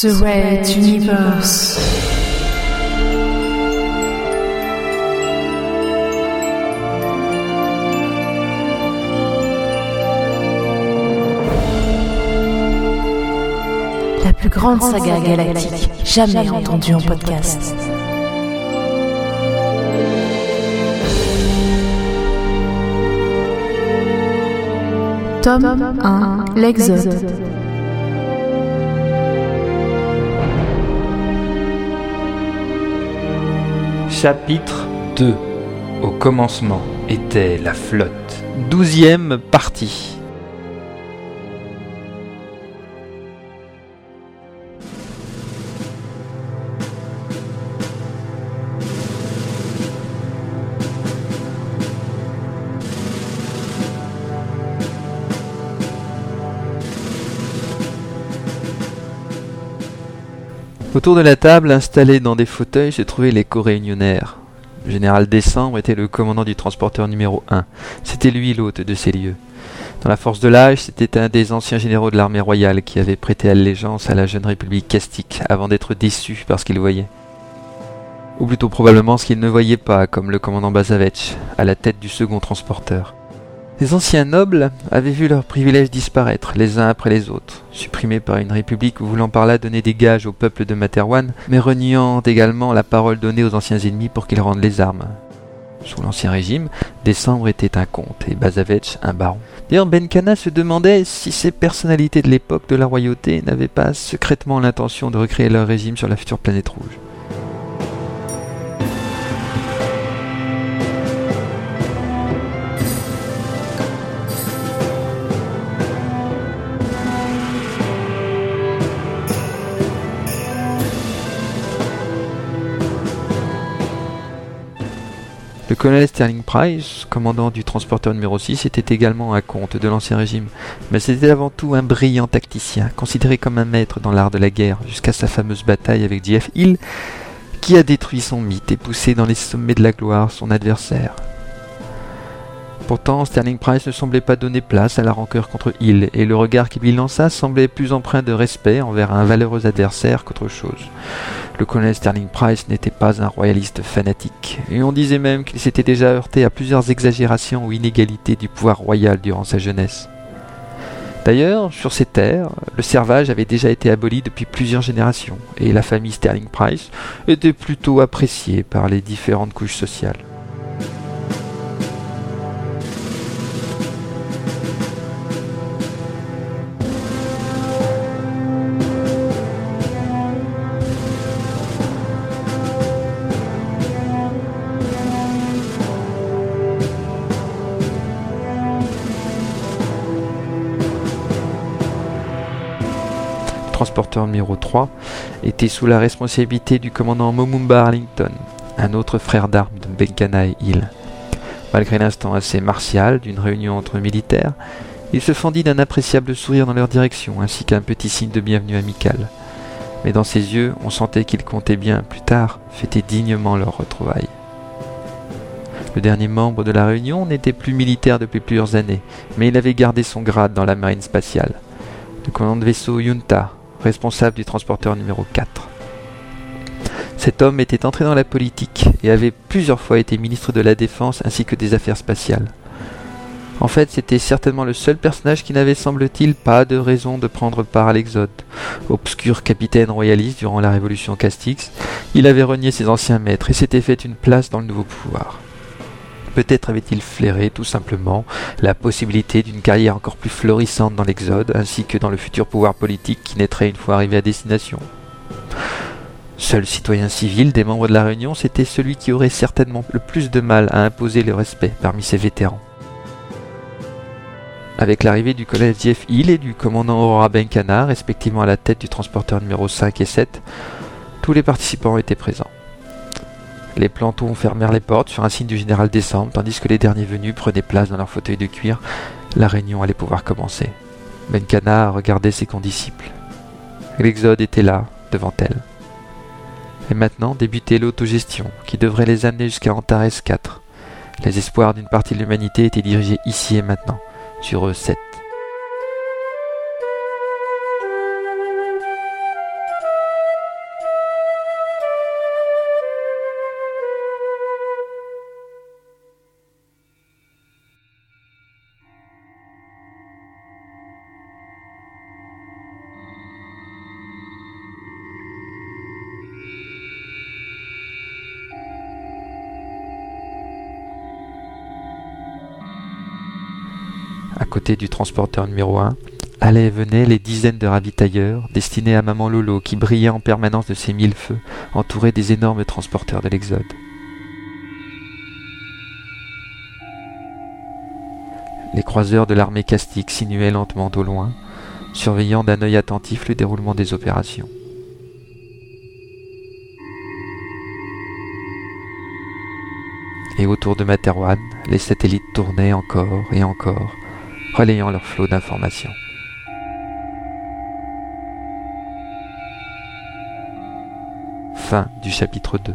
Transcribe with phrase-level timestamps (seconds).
[0.00, 1.76] The Red Universe.
[14.24, 17.74] La plus grande saga galactique jamais entendue en podcast.
[25.42, 27.57] Tome 1 L'Exode.
[34.20, 35.32] Chapitre 2
[36.02, 38.10] Au commencement était la flotte.
[38.68, 40.17] Douzième partie.
[60.98, 64.36] Autour de la table, installés dans des fauteuils, se trouvaient les co-réunionnaires.
[64.84, 67.66] Le général Décembre était le commandant du transporteur numéro 1.
[68.02, 69.36] C'était lui l'hôte de ces lieux.
[70.02, 73.14] Dans la force de l'âge, c'était un des anciens généraux de l'armée royale qui avait
[73.14, 77.06] prêté allégeance à la jeune république castique avant d'être déçu par ce qu'il voyait.
[78.40, 82.00] Ou plutôt probablement ce qu'il ne voyait pas, comme le commandant Bazavetch, à la tête
[82.00, 83.14] du second transporteur.
[83.80, 88.38] Les anciens nobles avaient vu leurs privilèges disparaître les uns après les autres, supprimés par
[88.38, 92.72] une république voulant par là donner des gages au peuple de Materwan, mais reniant également
[92.72, 95.06] la parole donnée aux anciens ennemis pour qu'ils rendent les armes.
[95.84, 96.68] Sous l'ancien régime,
[97.04, 99.38] Décembre était un comte et Bazavetch un baron.
[99.70, 104.58] D'ailleurs, Benkana se demandait si ces personnalités de l'époque de la royauté n'avaient pas secrètement
[104.58, 106.98] l'intention de recréer leur régime sur la future planète rouge.
[125.88, 130.48] Colonel Sterling Price, commandant du transporteur numéro 6, était également un comte de l'Ancien Régime,
[130.90, 134.50] mais c'était avant tout un brillant tacticien, considéré comme un maître dans l'art de la
[134.50, 136.50] guerre, jusqu'à sa fameuse bataille avec J.F.
[136.54, 136.76] Hill,
[137.62, 141.16] qui a détruit son mythe et poussé dans les sommets de la gloire son adversaire.
[142.86, 146.36] Pourtant, Sterling Price ne semblait pas donner place à la rancœur contre Hill, et le
[146.36, 150.86] regard qu'il lui lança semblait plus empreint de respect envers un valeureux adversaire qu'autre chose.
[151.58, 155.82] Le colonel Sterling Price n'était pas un royaliste fanatique, et on disait même qu'il s'était
[155.82, 160.08] déjà heurté à plusieurs exagérations ou inégalités du pouvoir royal durant sa jeunesse.
[161.24, 165.82] D'ailleurs, sur ces terres, le servage avait déjà été aboli depuis plusieurs générations, et la
[165.82, 166.90] famille Sterling Price
[167.26, 170.18] était plutôt appréciée par les différentes couches sociales.
[193.78, 194.88] Transporteur numéro 3
[195.44, 198.32] était sous la responsabilité du commandant Momumba Arlington,
[198.76, 200.90] un autre frère d'armes de Benkana et Hill.
[201.72, 204.54] Malgré l'instant assez martial d'une réunion entre militaires,
[205.12, 208.76] il se fendit d'un appréciable sourire dans leur direction, ainsi qu'un petit signe de bienvenue
[208.76, 209.28] amical.
[210.04, 214.28] Mais dans ses yeux, on sentait qu'il comptait bien, plus tard, fêter dignement leur retrouvailles.
[215.94, 219.02] Le dernier membre de la réunion n'était plus militaire depuis plusieurs années,
[219.36, 221.60] mais il avait gardé son grade dans la marine spatiale.
[222.26, 223.52] Le commandant de vaisseau Yunta,
[223.82, 225.68] responsable du transporteur numéro 4.
[227.16, 230.74] Cet homme était entré dans la politique et avait plusieurs fois été ministre de la
[230.74, 232.48] Défense ainsi que des Affaires spatiales.
[233.60, 237.64] En fait, c'était certainement le seul personnage qui n'avait, semble-t-il, pas de raison de prendre
[237.64, 238.30] part à l'Exode.
[238.88, 241.72] Obscur capitaine royaliste durant la Révolution Castix,
[242.14, 245.40] il avait renié ses anciens maîtres et s'était fait une place dans le nouveau pouvoir.
[246.38, 248.24] Peut-être avait-il flairé tout simplement
[248.62, 252.74] la possibilité d'une carrière encore plus florissante dans l'Exode, ainsi que dans le futur pouvoir
[252.74, 254.78] politique qui naîtrait une fois arrivé à destination.
[256.36, 260.30] Seul citoyen civil des membres de la Réunion, c'était celui qui aurait certainement le plus
[260.30, 262.60] de mal à imposer le respect parmi ses vétérans.
[264.78, 268.80] Avec l'arrivée du collège Jeff Hill et du commandant Aurora Benkana, respectivement à la tête
[268.80, 270.40] du transporteur numéro 5 et 7,
[271.20, 272.46] tous les participants étaient présents.
[273.78, 277.04] Les plantons fermèrent les portes sur un signe du général Décembre, tandis que les derniers
[277.04, 278.80] venus prenaient place dans leur fauteuil de cuir.
[279.36, 280.68] La réunion allait pouvoir commencer.
[281.28, 283.12] Benkana regardait ses condisciples.
[284.00, 285.62] L'Exode était là, devant elle.
[286.90, 290.60] Et maintenant débutait l'autogestion, qui devrait les amener jusqu'à Antares 4.
[291.24, 294.00] Les espoirs d'une partie de l'humanité étaient dirigés ici et maintenant,
[294.40, 294.96] sur eux 7.
[324.48, 325.96] Côté du transporteur numéro 1,
[326.40, 330.66] allaient et venaient les dizaines de ravitailleurs destinés à Maman Lolo qui brillait en permanence
[330.66, 331.38] de ses mille feux,
[331.74, 333.62] entourés des énormes transporteurs de l'Exode.
[338.74, 341.32] Les croiseurs de l'armée castique sinuaient lentement au loin,
[341.94, 344.48] surveillant d'un œil attentif le déroulement des opérations.
[350.38, 353.96] Et autour de Materwan, les satellites tournaient encore et encore,
[354.58, 355.92] relayant leur flot d'informations.
[361.54, 362.74] Fin du chapitre 2.